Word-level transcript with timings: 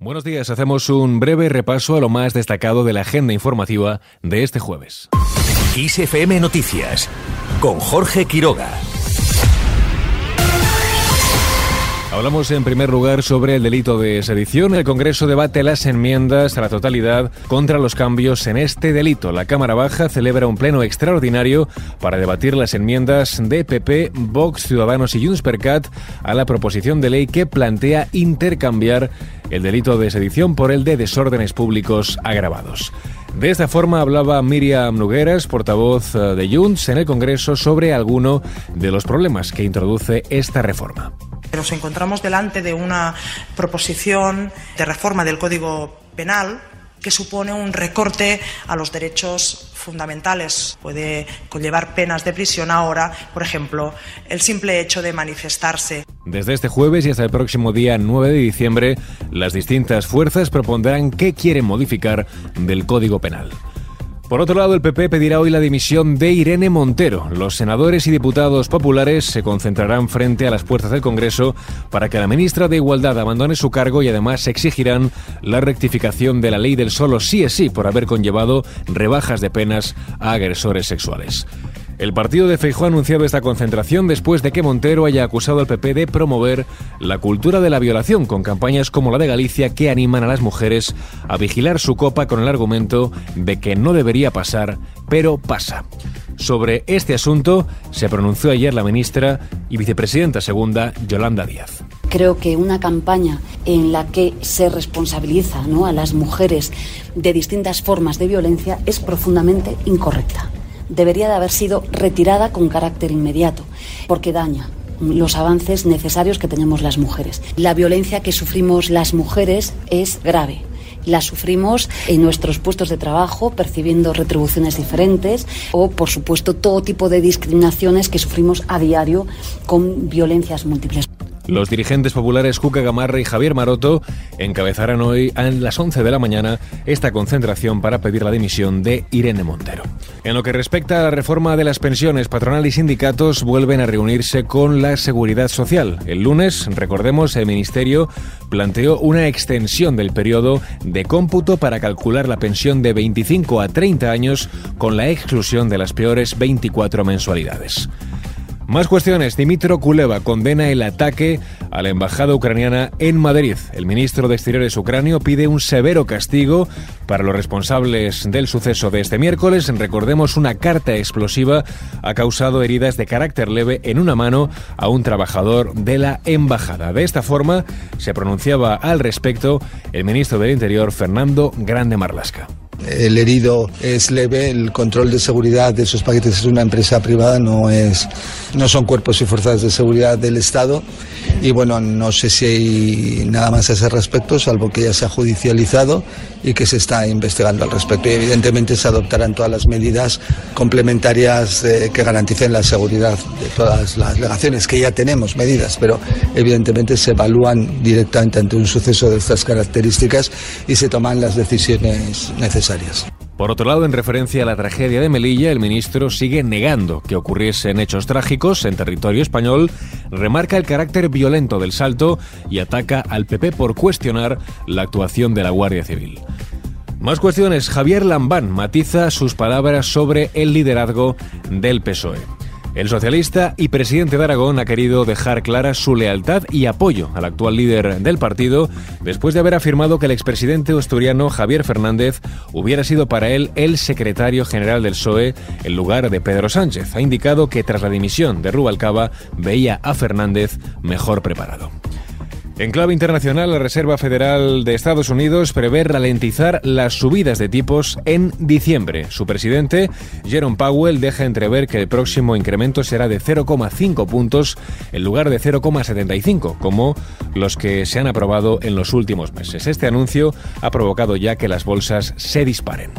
Buenos 0.00 0.22
días, 0.22 0.48
hacemos 0.48 0.90
un 0.90 1.18
breve 1.18 1.48
repaso 1.48 1.96
a 1.96 2.00
lo 2.00 2.08
más 2.08 2.32
destacado 2.32 2.84
de 2.84 2.92
la 2.92 3.00
agenda 3.00 3.32
informativa 3.32 4.00
de 4.22 4.44
este 4.44 4.60
jueves. 4.60 5.08
ISFM 5.74 6.38
Noticias 6.38 7.10
con 7.60 7.80
Jorge 7.80 8.24
Quiroga. 8.24 8.68
Hablamos 12.18 12.50
en 12.50 12.64
primer 12.64 12.90
lugar 12.90 13.22
sobre 13.22 13.54
el 13.54 13.62
delito 13.62 13.96
de 13.96 14.24
sedición. 14.24 14.74
El 14.74 14.82
Congreso 14.82 15.28
debate 15.28 15.62
las 15.62 15.86
enmiendas 15.86 16.58
a 16.58 16.60
la 16.60 16.68
totalidad 16.68 17.30
contra 17.46 17.78
los 17.78 17.94
cambios 17.94 18.48
en 18.48 18.56
este 18.56 18.92
delito. 18.92 19.30
La 19.30 19.44
Cámara 19.44 19.74
Baja 19.74 20.08
celebra 20.08 20.48
un 20.48 20.56
pleno 20.56 20.82
extraordinario 20.82 21.68
para 22.00 22.18
debatir 22.18 22.56
las 22.56 22.74
enmiendas 22.74 23.40
de 23.40 23.64
PP, 23.64 24.10
Vox, 24.14 24.66
Ciudadanos 24.66 25.14
y 25.14 25.24
Junts 25.24 25.42
per 25.42 25.60
a 26.24 26.34
la 26.34 26.44
proposición 26.44 27.00
de 27.00 27.10
ley 27.10 27.28
que 27.28 27.46
plantea 27.46 28.08
intercambiar 28.10 29.10
el 29.50 29.62
delito 29.62 29.96
de 29.96 30.10
sedición 30.10 30.56
por 30.56 30.72
el 30.72 30.82
de 30.82 30.96
desórdenes 30.96 31.52
públicos 31.52 32.18
agravados. 32.24 32.92
De 33.38 33.50
esta 33.50 33.68
forma 33.68 34.00
hablaba 34.00 34.42
Miriam 34.42 34.98
Nugueras, 34.98 35.46
portavoz 35.46 36.16
eh, 36.16 36.18
de 36.18 36.48
Junts, 36.48 36.88
en 36.88 36.98
el 36.98 37.06
Congreso 37.06 37.54
sobre 37.54 37.94
alguno 37.94 38.42
de 38.74 38.90
los 38.90 39.04
problemas 39.04 39.52
que 39.52 39.62
introduce 39.62 40.24
esta 40.30 40.62
reforma. 40.62 41.12
Nos 41.52 41.72
encontramos 41.72 42.22
delante 42.22 42.62
de 42.62 42.72
una 42.72 43.14
proposición 43.56 44.52
de 44.76 44.84
reforma 44.84 45.24
del 45.24 45.38
Código 45.38 46.00
Penal 46.14 46.60
que 47.00 47.10
supone 47.10 47.52
un 47.52 47.72
recorte 47.72 48.40
a 48.66 48.76
los 48.76 48.92
derechos 48.92 49.70
fundamentales. 49.74 50.76
Puede 50.82 51.26
conllevar 51.48 51.94
penas 51.94 52.24
de 52.24 52.32
prisión 52.32 52.70
ahora, 52.70 53.12
por 53.32 53.42
ejemplo, 53.42 53.94
el 54.28 54.40
simple 54.40 54.80
hecho 54.80 55.02
de 55.02 55.12
manifestarse. 55.12 56.04
Desde 56.26 56.54
este 56.54 56.68
jueves 56.68 57.06
y 57.06 57.10
hasta 57.10 57.24
el 57.24 57.30
próximo 57.30 57.72
día 57.72 57.96
9 57.98 58.28
de 58.28 58.38
diciembre, 58.38 58.98
las 59.30 59.52
distintas 59.52 60.06
fuerzas 60.06 60.50
propondrán 60.50 61.10
qué 61.10 61.32
quieren 61.32 61.64
modificar 61.64 62.26
del 62.54 62.86
Código 62.86 63.20
Penal. 63.20 63.50
Por 64.28 64.42
otro 64.42 64.56
lado, 64.56 64.74
el 64.74 64.82
PP 64.82 65.08
pedirá 65.08 65.40
hoy 65.40 65.48
la 65.48 65.58
dimisión 65.58 66.18
de 66.18 66.32
Irene 66.32 66.68
Montero. 66.68 67.30
Los 67.30 67.56
senadores 67.56 68.06
y 68.06 68.10
diputados 68.10 68.68
populares 68.68 69.24
se 69.24 69.42
concentrarán 69.42 70.10
frente 70.10 70.46
a 70.46 70.50
las 70.50 70.64
puertas 70.64 70.90
del 70.90 71.00
Congreso 71.00 71.56
para 71.88 72.10
que 72.10 72.18
la 72.18 72.26
ministra 72.26 72.68
de 72.68 72.76
Igualdad 72.76 73.18
abandone 73.18 73.56
su 73.56 73.70
cargo 73.70 74.02
y 74.02 74.08
además 74.08 74.46
exigirán 74.46 75.12
la 75.40 75.62
rectificación 75.62 76.42
de 76.42 76.50
la 76.50 76.58
ley 76.58 76.76
del 76.76 76.90
solo 76.90 77.20
sí 77.20 77.42
es 77.42 77.54
sí 77.54 77.70
por 77.70 77.86
haber 77.86 78.04
conllevado 78.04 78.64
rebajas 78.86 79.40
de 79.40 79.48
penas 79.48 79.96
a 80.20 80.32
agresores 80.32 80.86
sexuales. 80.86 81.46
El 81.98 82.12
partido 82.12 82.46
de 82.46 82.58
Feijóo 82.58 82.84
ha 82.84 82.88
anunciado 82.88 83.24
esta 83.24 83.40
concentración 83.40 84.06
después 84.06 84.40
de 84.40 84.52
que 84.52 84.62
Montero 84.62 85.04
haya 85.04 85.24
acusado 85.24 85.58
al 85.58 85.66
PP 85.66 85.94
de 85.94 86.06
promover 86.06 86.64
la 87.00 87.18
cultura 87.18 87.60
de 87.60 87.70
la 87.70 87.80
violación 87.80 88.24
con 88.24 88.44
campañas 88.44 88.92
como 88.92 89.10
la 89.10 89.18
de 89.18 89.26
Galicia 89.26 89.74
que 89.74 89.90
animan 89.90 90.22
a 90.22 90.28
las 90.28 90.40
mujeres 90.40 90.94
a 91.26 91.36
vigilar 91.36 91.80
su 91.80 91.96
copa 91.96 92.28
con 92.28 92.40
el 92.40 92.46
argumento 92.46 93.10
de 93.34 93.58
que 93.58 93.74
no 93.74 93.92
debería 93.92 94.30
pasar, 94.30 94.78
pero 95.08 95.38
pasa. 95.38 95.86
Sobre 96.36 96.84
este 96.86 97.14
asunto 97.14 97.66
se 97.90 98.08
pronunció 98.08 98.52
ayer 98.52 98.72
la 98.74 98.84
ministra 98.84 99.40
y 99.68 99.76
vicepresidenta 99.76 100.40
segunda, 100.40 100.94
Yolanda 101.08 101.46
Díaz. 101.46 101.82
Creo 102.08 102.38
que 102.38 102.56
una 102.56 102.78
campaña 102.78 103.40
en 103.64 103.90
la 103.90 104.06
que 104.06 104.34
se 104.40 104.68
responsabiliza 104.68 105.66
¿no? 105.66 105.84
a 105.84 105.92
las 105.92 106.14
mujeres 106.14 106.72
de 107.16 107.32
distintas 107.32 107.82
formas 107.82 108.20
de 108.20 108.28
violencia 108.28 108.78
es 108.86 109.00
profundamente 109.00 109.76
incorrecta 109.84 110.48
debería 110.88 111.28
de 111.28 111.34
haber 111.34 111.50
sido 111.50 111.84
retirada 111.90 112.52
con 112.52 112.68
carácter 112.68 113.10
inmediato, 113.10 113.64
porque 114.06 114.32
daña 114.32 114.70
los 115.00 115.36
avances 115.36 115.86
necesarios 115.86 116.38
que 116.38 116.48
tenemos 116.48 116.82
las 116.82 116.98
mujeres. 116.98 117.42
La 117.56 117.74
violencia 117.74 118.20
que 118.20 118.32
sufrimos 118.32 118.90
las 118.90 119.14
mujeres 119.14 119.72
es 119.90 120.20
grave. 120.22 120.62
La 121.04 121.20
sufrimos 121.20 121.88
en 122.08 122.22
nuestros 122.22 122.58
puestos 122.58 122.88
de 122.88 122.96
trabajo, 122.96 123.50
percibiendo 123.50 124.12
retribuciones 124.12 124.76
diferentes, 124.76 125.46
o, 125.72 125.90
por 125.90 126.10
supuesto, 126.10 126.54
todo 126.54 126.82
tipo 126.82 127.08
de 127.08 127.20
discriminaciones 127.20 128.08
que 128.08 128.18
sufrimos 128.18 128.64
a 128.68 128.78
diario 128.78 129.26
con 129.66 130.08
violencias 130.08 130.66
múltiples. 130.66 131.08
Los 131.48 131.70
dirigentes 131.70 132.12
populares 132.12 132.58
Juca 132.58 132.82
Gamarra 132.82 133.18
y 133.20 133.24
Javier 133.24 133.54
Maroto 133.54 134.02
encabezarán 134.36 135.00
hoy 135.00 135.32
a 135.34 135.44
las 135.44 135.78
11 135.78 136.02
de 136.02 136.10
la 136.10 136.18
mañana 136.18 136.60
esta 136.84 137.10
concentración 137.10 137.80
para 137.80 138.02
pedir 138.02 138.22
la 138.22 138.30
dimisión 138.30 138.82
de 138.82 139.06
Irene 139.10 139.44
Montero. 139.44 139.82
En 140.24 140.34
lo 140.34 140.42
que 140.42 140.52
respecta 140.52 141.00
a 141.00 141.04
la 141.04 141.10
reforma 141.10 141.56
de 141.56 141.64
las 141.64 141.78
pensiones, 141.78 142.28
patronal 142.28 142.66
y 142.66 142.70
sindicatos 142.70 143.44
vuelven 143.44 143.80
a 143.80 143.86
reunirse 143.86 144.44
con 144.44 144.82
la 144.82 144.98
Seguridad 144.98 145.48
Social. 145.48 145.98
El 146.04 146.22
lunes, 146.22 146.66
recordemos, 146.66 147.34
el 147.34 147.46
Ministerio 147.46 148.10
planteó 148.50 148.98
una 148.98 149.26
extensión 149.26 149.96
del 149.96 150.12
periodo 150.12 150.60
de 150.84 151.06
cómputo 151.06 151.56
para 151.56 151.80
calcular 151.80 152.28
la 152.28 152.36
pensión 152.36 152.82
de 152.82 152.92
25 152.92 153.62
a 153.62 153.68
30 153.68 154.10
años 154.10 154.50
con 154.76 154.98
la 154.98 155.08
exclusión 155.08 155.70
de 155.70 155.78
las 155.78 155.94
peores 155.94 156.38
24 156.38 157.06
mensualidades. 157.06 157.88
Más 158.68 158.86
cuestiones. 158.86 159.34
Dimitro 159.34 159.80
Kuleva 159.80 160.20
condena 160.20 160.68
el 160.68 160.82
ataque 160.82 161.40
a 161.70 161.80
la 161.80 161.88
embajada 161.88 162.34
ucraniana 162.34 162.90
en 162.98 163.16
Madrid. 163.16 163.56
El 163.72 163.86
ministro 163.86 164.28
de 164.28 164.34
Exteriores 164.34 164.76
ucranio 164.76 165.20
pide 165.20 165.48
un 165.48 165.58
severo 165.58 166.04
castigo 166.04 166.68
para 167.06 167.24
los 167.24 167.34
responsables 167.34 168.30
del 168.30 168.46
suceso 168.46 168.90
de 168.90 169.00
este 169.00 169.18
miércoles. 169.18 169.68
Recordemos, 169.74 170.36
una 170.36 170.56
carta 170.56 170.94
explosiva 170.94 171.64
ha 172.02 172.12
causado 172.12 172.62
heridas 172.62 172.98
de 172.98 173.06
carácter 173.06 173.48
leve 173.48 173.80
en 173.84 173.98
una 173.98 174.14
mano 174.14 174.50
a 174.76 174.88
un 174.88 175.02
trabajador 175.02 175.72
de 175.72 175.96
la 175.96 176.20
embajada. 176.26 176.92
De 176.92 177.04
esta 177.04 177.22
forma, 177.22 177.64
se 177.96 178.12
pronunciaba 178.12 178.74
al 178.74 178.98
respecto 179.00 179.62
el 179.94 180.04
ministro 180.04 180.38
del 180.38 180.50
Interior, 180.50 180.92
Fernando 180.92 181.54
Grande 181.56 181.96
Marlasca 181.96 182.48
el 182.86 183.18
herido 183.18 183.68
es 183.80 184.10
leve, 184.10 184.50
el 184.50 184.72
control 184.72 185.10
de 185.10 185.18
seguridad 185.18 185.74
de 185.74 185.82
esos 185.82 186.02
paquetes 186.02 186.38
es 186.38 186.44
una 186.44 186.62
empresa 186.62 187.00
privada, 187.00 187.38
no, 187.38 187.70
es, 187.70 188.08
no 188.54 188.68
son 188.68 188.84
cuerpos 188.84 189.20
y 189.20 189.26
fuerzas 189.26 189.62
de 189.62 189.70
seguridad 189.70 190.16
del 190.16 190.36
Estado. 190.36 190.82
Y 191.42 191.50
bueno, 191.50 191.80
no 191.80 192.10
sé 192.12 192.30
si 192.30 192.44
hay 192.46 193.28
nada 193.30 193.50
más 193.50 193.70
a 193.70 193.72
ese 193.72 193.88
respecto, 193.88 194.38
salvo 194.38 194.70
que 194.70 194.82
ya 194.82 194.92
se 194.92 195.04
ha 195.04 195.08
judicializado 195.08 196.02
y 196.42 196.54
que 196.54 196.66
se 196.66 196.76
está 196.76 197.06
investigando 197.06 197.64
al 197.64 197.70
respecto. 197.70 198.08
Y 198.08 198.12
evidentemente 198.12 198.76
se 198.76 198.88
adoptarán 198.88 199.34
todas 199.34 199.50
las 199.50 199.66
medidas 199.66 200.20
complementarias 200.54 201.64
eh, 201.64 201.90
que 201.92 202.02
garanticen 202.02 202.52
la 202.52 202.62
seguridad 202.62 203.16
de 203.40 203.48
todas 203.56 203.96
las 203.96 204.14
delegaciones, 204.14 204.66
que 204.66 204.80
ya 204.80 204.92
tenemos 204.92 205.36
medidas, 205.36 205.76
pero 205.78 206.00
evidentemente 206.34 206.96
se 206.96 207.10
evalúan 207.10 207.82
directamente 207.82 208.38
ante 208.38 208.56
un 208.56 208.66
suceso 208.66 209.10
de 209.10 209.18
estas 209.18 209.44
características 209.44 210.30
y 210.66 210.76
se 210.76 210.88
toman 210.88 211.20
las 211.20 211.36
decisiones 211.36 212.32
necesarias. 212.38 212.67
Por 213.38 213.50
otro 213.50 213.66
lado, 213.66 213.84
en 213.84 213.92
referencia 213.92 214.42
a 214.42 214.46
la 214.46 214.56
tragedia 214.56 215.00
de 215.00 215.08
Melilla, 215.08 215.52
el 215.52 215.60
ministro 215.60 216.10
sigue 216.10 216.42
negando 216.42 217.00
que 217.00 217.16
ocurriesen 217.16 217.80
hechos 217.80 218.06
trágicos 218.06 218.64
en 218.64 218.76
territorio 218.76 219.22
español, 219.22 219.70
remarca 220.10 220.56
el 220.56 220.66
carácter 220.66 221.08
violento 221.08 221.58
del 221.58 221.72
salto 221.72 222.18
y 222.50 222.58
ataca 222.58 223.00
al 223.00 223.26
PP 223.26 223.52
por 223.52 223.74
cuestionar 223.74 224.38
la 224.66 224.82
actuación 224.82 225.34
de 225.34 225.44
la 225.44 225.50
Guardia 225.50 225.84
Civil. 225.84 226.20
Más 227.00 227.20
cuestiones. 227.20 227.70
Javier 227.70 228.04
Lambán 228.04 228.50
matiza 228.50 229.10
sus 229.10 229.34
palabras 229.34 229.86
sobre 229.86 230.30
el 230.34 230.52
liderazgo 230.52 231.16
del 231.48 231.80
PSOE. 231.80 232.37
El 232.78 232.88
socialista 232.88 233.54
y 233.56 233.70
presidente 233.70 234.16
de 234.16 234.22
Aragón 234.22 234.60
ha 234.60 234.64
querido 234.64 235.04
dejar 235.04 235.42
clara 235.42 235.74
su 235.74 235.96
lealtad 235.96 236.44
y 236.48 236.66
apoyo 236.66 237.10
al 237.16 237.24
actual 237.24 237.56
líder 237.56 237.98
del 237.98 238.18
partido 238.18 238.70
después 239.00 239.34
de 239.34 239.40
haber 239.40 239.54
afirmado 239.54 239.98
que 239.98 240.06
el 240.06 240.12
expresidente 240.12 240.78
asturiano 240.78 241.28
Javier 241.28 241.64
Fernández 241.64 242.20
hubiera 242.52 242.84
sido 242.84 243.08
para 243.08 243.30
él 243.30 243.50
el 243.56 243.78
secretario 243.78 244.44
general 244.44 244.84
del 244.84 244.92
PSOE 244.92 245.34
en 245.64 245.74
lugar 245.74 246.08
de 246.08 246.20
Pedro 246.20 246.48
Sánchez. 246.48 246.94
Ha 246.94 247.00
indicado 247.00 247.48
que 247.48 247.64
tras 247.64 247.82
la 247.82 247.90
dimisión 247.90 248.42
de 248.42 248.52
Rubalcaba 248.52 249.10
veía 249.36 249.80
a 249.82 249.92
Fernández 249.94 250.60
mejor 250.80 251.20
preparado. 251.20 251.72
En 252.58 252.72
clave 252.72 252.92
internacional, 252.92 253.52
la 253.52 253.60
Reserva 253.60 253.98
Federal 253.98 254.64
de 254.64 254.74
Estados 254.74 255.10
Unidos 255.10 255.52
prevé 255.52 255.84
ralentizar 255.84 256.60
las 256.64 256.94
subidas 256.94 257.38
de 257.38 257.48
tipos 257.48 258.00
en 258.04 258.32
diciembre. 258.40 259.06
Su 259.10 259.26
presidente, 259.26 259.88
Jerome 260.26 260.56
Powell, 260.56 261.00
deja 261.00 261.24
entrever 261.24 261.68
que 261.68 261.78
el 261.80 261.86
próximo 261.86 262.34
incremento 262.34 262.82
será 262.82 263.06
de 263.06 263.20
0,5 263.20 264.06
puntos 264.08 264.58
en 264.90 265.04
lugar 265.04 265.30
de 265.30 265.40
0,75, 265.40 266.58
como 266.58 266.96
los 267.32 267.56
que 267.56 267.86
se 267.86 268.00
han 268.00 268.08
aprobado 268.08 268.58
en 268.60 268.74
los 268.74 268.92
últimos 268.92 269.32
meses. 269.32 269.68
Este 269.68 269.86
anuncio 269.86 270.34
ha 270.60 270.72
provocado 270.72 271.14
ya 271.14 271.36
que 271.36 271.46
las 271.46 271.64
bolsas 271.64 272.12
se 272.16 272.44
disparen. 272.44 272.90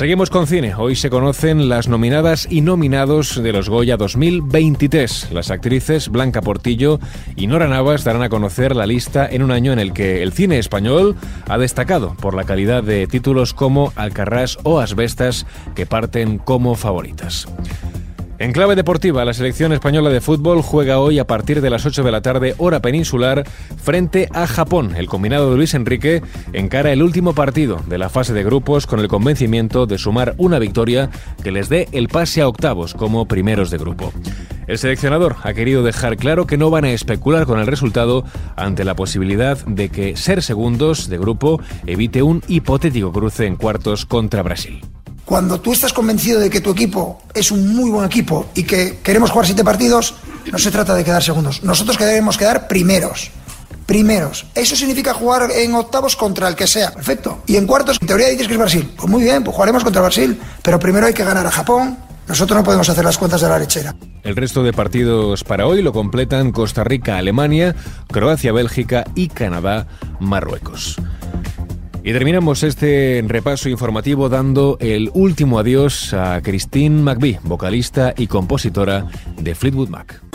Seguimos 0.00 0.30
con 0.30 0.46
cine. 0.46 0.74
Hoy 0.74 0.96
se 0.96 1.10
conocen 1.10 1.68
las 1.68 1.86
nominadas 1.86 2.48
y 2.48 2.62
nominados 2.62 3.42
de 3.42 3.52
los 3.52 3.68
Goya 3.68 3.98
2023. 3.98 5.30
Las 5.30 5.50
actrices 5.50 6.08
Blanca 6.08 6.40
Portillo 6.40 6.98
y 7.36 7.46
Nora 7.48 7.68
Navas 7.68 8.02
darán 8.02 8.22
a 8.22 8.30
conocer 8.30 8.74
la 8.74 8.86
lista 8.86 9.28
en 9.30 9.42
un 9.42 9.50
año 9.50 9.74
en 9.74 9.78
el 9.78 9.92
que 9.92 10.22
el 10.22 10.32
cine 10.32 10.58
español 10.58 11.16
ha 11.46 11.58
destacado 11.58 12.14
por 12.14 12.32
la 12.32 12.44
calidad 12.44 12.82
de 12.82 13.06
títulos 13.08 13.52
como 13.52 13.92
Alcarrás 13.94 14.56
o 14.62 14.80
Asbestas 14.80 15.44
que 15.74 15.84
parten 15.84 16.38
como 16.38 16.76
favoritas. 16.76 17.46
En 18.40 18.52
clave 18.52 18.74
deportiva, 18.74 19.22
la 19.26 19.34
selección 19.34 19.74
española 19.74 20.08
de 20.08 20.22
fútbol 20.22 20.62
juega 20.62 20.98
hoy 20.98 21.18
a 21.18 21.26
partir 21.26 21.60
de 21.60 21.68
las 21.68 21.84
8 21.84 22.02
de 22.02 22.10
la 22.10 22.22
tarde, 22.22 22.54
hora 22.56 22.80
peninsular, 22.80 23.46
frente 23.76 24.30
a 24.32 24.46
Japón. 24.46 24.96
El 24.96 25.08
combinado 25.08 25.50
de 25.50 25.58
Luis 25.58 25.74
Enrique 25.74 26.22
encara 26.54 26.90
el 26.90 27.02
último 27.02 27.34
partido 27.34 27.82
de 27.86 27.98
la 27.98 28.08
fase 28.08 28.32
de 28.32 28.42
grupos 28.42 28.86
con 28.86 28.98
el 29.00 29.08
convencimiento 29.08 29.84
de 29.84 29.98
sumar 29.98 30.36
una 30.38 30.58
victoria 30.58 31.10
que 31.42 31.52
les 31.52 31.68
dé 31.68 31.86
el 31.92 32.08
pase 32.08 32.40
a 32.40 32.48
octavos 32.48 32.94
como 32.94 33.28
primeros 33.28 33.70
de 33.70 33.76
grupo. 33.76 34.10
El 34.66 34.78
seleccionador 34.78 35.36
ha 35.42 35.52
querido 35.52 35.82
dejar 35.82 36.16
claro 36.16 36.46
que 36.46 36.56
no 36.56 36.70
van 36.70 36.86
a 36.86 36.92
especular 36.92 37.44
con 37.44 37.60
el 37.60 37.66
resultado 37.66 38.24
ante 38.56 38.84
la 38.84 38.96
posibilidad 38.96 39.58
de 39.66 39.90
que 39.90 40.16
ser 40.16 40.42
segundos 40.42 41.10
de 41.10 41.18
grupo 41.18 41.60
evite 41.86 42.22
un 42.22 42.42
hipotético 42.48 43.12
cruce 43.12 43.44
en 43.44 43.56
cuartos 43.56 44.06
contra 44.06 44.42
Brasil. 44.42 44.80
Cuando 45.30 45.60
tú 45.60 45.72
estás 45.72 45.92
convencido 45.92 46.40
de 46.40 46.50
que 46.50 46.60
tu 46.60 46.72
equipo 46.72 47.22
es 47.32 47.52
un 47.52 47.76
muy 47.76 47.88
buen 47.88 48.04
equipo 48.04 48.50
y 48.52 48.64
que 48.64 48.98
queremos 48.98 49.30
jugar 49.30 49.46
siete 49.46 49.62
partidos, 49.62 50.16
no 50.50 50.58
se 50.58 50.72
trata 50.72 50.92
de 50.92 51.04
quedar 51.04 51.22
segundos. 51.22 51.62
Nosotros 51.62 51.96
queremos 51.96 52.36
quedar 52.36 52.66
primeros. 52.66 53.30
Primeros. 53.86 54.46
Eso 54.56 54.74
significa 54.74 55.14
jugar 55.14 55.48
en 55.52 55.72
octavos 55.76 56.16
contra 56.16 56.48
el 56.48 56.56
que 56.56 56.66
sea. 56.66 56.90
Perfecto. 56.90 57.44
Y 57.46 57.54
en 57.54 57.68
cuartos, 57.68 57.98
en 58.00 58.08
teoría 58.08 58.26
dices 58.26 58.48
que 58.48 58.54
es 58.54 58.58
Brasil. 58.58 58.92
Pues 58.96 59.08
muy 59.08 59.22
bien, 59.22 59.44
pues 59.44 59.54
jugaremos 59.54 59.84
contra 59.84 60.02
Brasil. 60.02 60.36
Pero 60.62 60.80
primero 60.80 61.06
hay 61.06 61.14
que 61.14 61.22
ganar 61.22 61.46
a 61.46 61.50
Japón. 61.52 61.96
Nosotros 62.26 62.58
no 62.58 62.64
podemos 62.64 62.88
hacer 62.88 63.04
las 63.04 63.16
cuentas 63.16 63.40
de 63.40 63.48
la 63.48 63.60
lechera. 63.60 63.94
El 64.24 64.34
resto 64.34 64.64
de 64.64 64.72
partidos 64.72 65.44
para 65.44 65.64
hoy 65.64 65.80
lo 65.80 65.92
completan 65.92 66.50
Costa 66.50 66.82
Rica, 66.82 67.18
Alemania, 67.18 67.76
Croacia, 68.08 68.50
Bélgica 68.50 69.04
y 69.14 69.28
Canadá, 69.28 69.86
Marruecos. 70.18 70.96
Y 72.02 72.12
terminamos 72.12 72.62
este 72.62 73.22
repaso 73.26 73.68
informativo 73.68 74.30
dando 74.30 74.78
el 74.80 75.10
último 75.12 75.58
adiós 75.58 76.14
a 76.14 76.40
Christine 76.40 77.02
McVie, 77.02 77.40
vocalista 77.42 78.14
y 78.16 78.26
compositora 78.26 79.06
de 79.38 79.54
Fleetwood 79.54 79.90
Mac. 79.90 80.29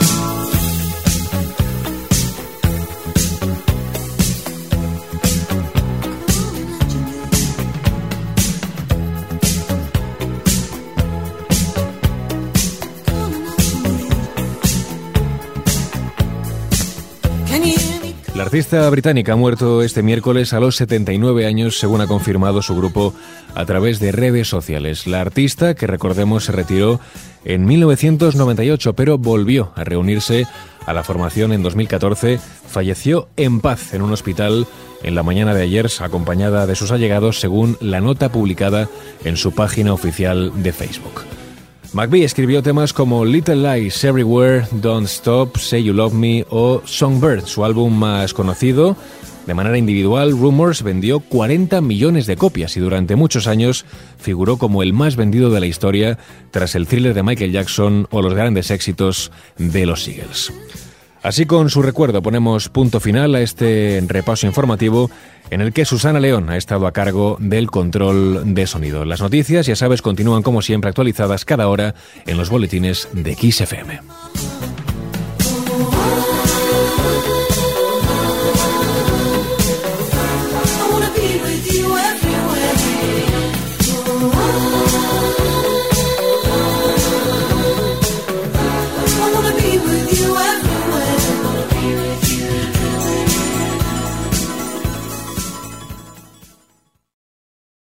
La 18.36 18.44
artista 18.44 18.90
británica 18.90 19.32
ha 19.32 19.38
muerto 19.38 19.82
este 19.82 20.04
miércoles 20.04 20.52
a 20.52 20.60
los 20.60 20.76
79 20.76 21.46
años, 21.46 21.80
según 21.80 22.02
ha 22.02 22.08
confirmado 22.08 22.62
su 22.62 22.76
grupo 22.76 23.14
a 23.56 23.66
través 23.66 24.02
de 24.02 24.12
redes 24.12 24.50
sociales. 24.50 25.08
La 25.08 25.22
artista, 25.22 25.74
que 25.74 25.88
recordemos 25.88 26.44
se 26.44 26.52
retiró 26.52 27.00
en 27.46 27.64
1998, 27.66 28.92
pero 28.92 29.18
volvió 29.18 29.72
a 29.76 29.86
reunirse 29.86 30.48
a 30.86 30.94
la 30.94 31.06
formación 31.06 31.54
en 31.54 31.64
2014, 31.64 32.38
falleció 32.68 33.30
en 33.38 33.62
paz 33.62 33.94
en 33.94 34.02
un 34.02 34.12
hospital 34.12 34.68
en 35.02 35.16
la 35.16 35.24
mañana 35.24 35.54
de 35.54 35.62
ayer, 35.62 35.90
acompañada 36.02 36.68
de 36.68 36.76
sus 36.76 36.92
allegados, 36.92 37.40
según 37.40 37.78
la 37.80 38.02
nota 38.02 38.34
publicada 38.34 38.90
en 39.24 39.38
su 39.38 39.54
página 39.54 39.94
oficial 39.94 40.52
de 40.62 40.74
Facebook. 40.74 41.24
McVie 41.96 42.26
escribió 42.26 42.62
temas 42.62 42.92
como 42.92 43.24
Little 43.24 43.56
Lies 43.56 44.04
Everywhere, 44.04 44.68
Don't 44.70 45.08
Stop, 45.08 45.56
Say 45.56 45.82
You 45.82 45.94
Love 45.94 46.14
Me 46.14 46.46
o 46.50 46.82
Songbird, 46.84 47.46
su 47.46 47.64
álbum 47.64 47.98
más 47.98 48.34
conocido. 48.34 48.98
De 49.48 49.54
manera 49.54 49.78
individual, 49.78 50.32
Rumors 50.32 50.84
vendió 50.84 51.22
40 51.22 51.80
millones 51.80 52.26
de 52.26 52.36
copias 52.36 52.76
y 52.76 52.82
durante 52.82 53.16
muchos 53.16 53.48
años 53.48 53.86
figuró 54.18 54.58
como 54.58 54.84
el 54.84 54.92
más 54.92 55.16
vendido 55.16 55.50
de 55.52 55.62
la 55.62 55.68
historia 55.68 56.20
tras 56.52 56.76
el 56.76 56.86
thriller 56.86 57.14
de 57.14 57.24
Michael 57.24 57.54
Jackson 57.54 58.10
o 58.12 58.22
los 58.22 58.34
grandes 58.34 58.72
éxitos 58.72 59.32
de 59.58 59.86
los 59.86 60.06
Eagles. 60.06 60.52
Así 61.26 61.48
con 61.48 61.72
su 61.72 61.82
recuerdo 61.82 62.22
ponemos 62.22 62.70
punto 62.70 63.00
final 63.00 63.34
a 63.34 63.42
este 63.42 64.00
repaso 64.06 64.46
informativo 64.46 65.10
en 65.50 65.60
el 65.62 65.74
que 65.74 65.84
Susana 65.84 66.20
León 66.20 66.52
ha 66.52 66.56
estado 66.56 66.86
a 66.86 66.92
cargo 66.92 67.38
del 67.40 67.72
control 67.72 68.54
de 68.54 68.68
sonido. 68.68 69.06
Las 69.06 69.22
noticias, 69.22 69.66
ya 69.66 69.76
sabes, 69.76 70.04
continúan 70.04 70.44
como 70.44 70.62
siempre 70.62 70.90
actualizadas 70.90 71.44
cada 71.44 71.68
hora 71.68 71.96
en 72.28 72.38
los 72.38 72.52
boletines 72.52 73.10
de 73.14 73.34
XFM. 73.34 74.02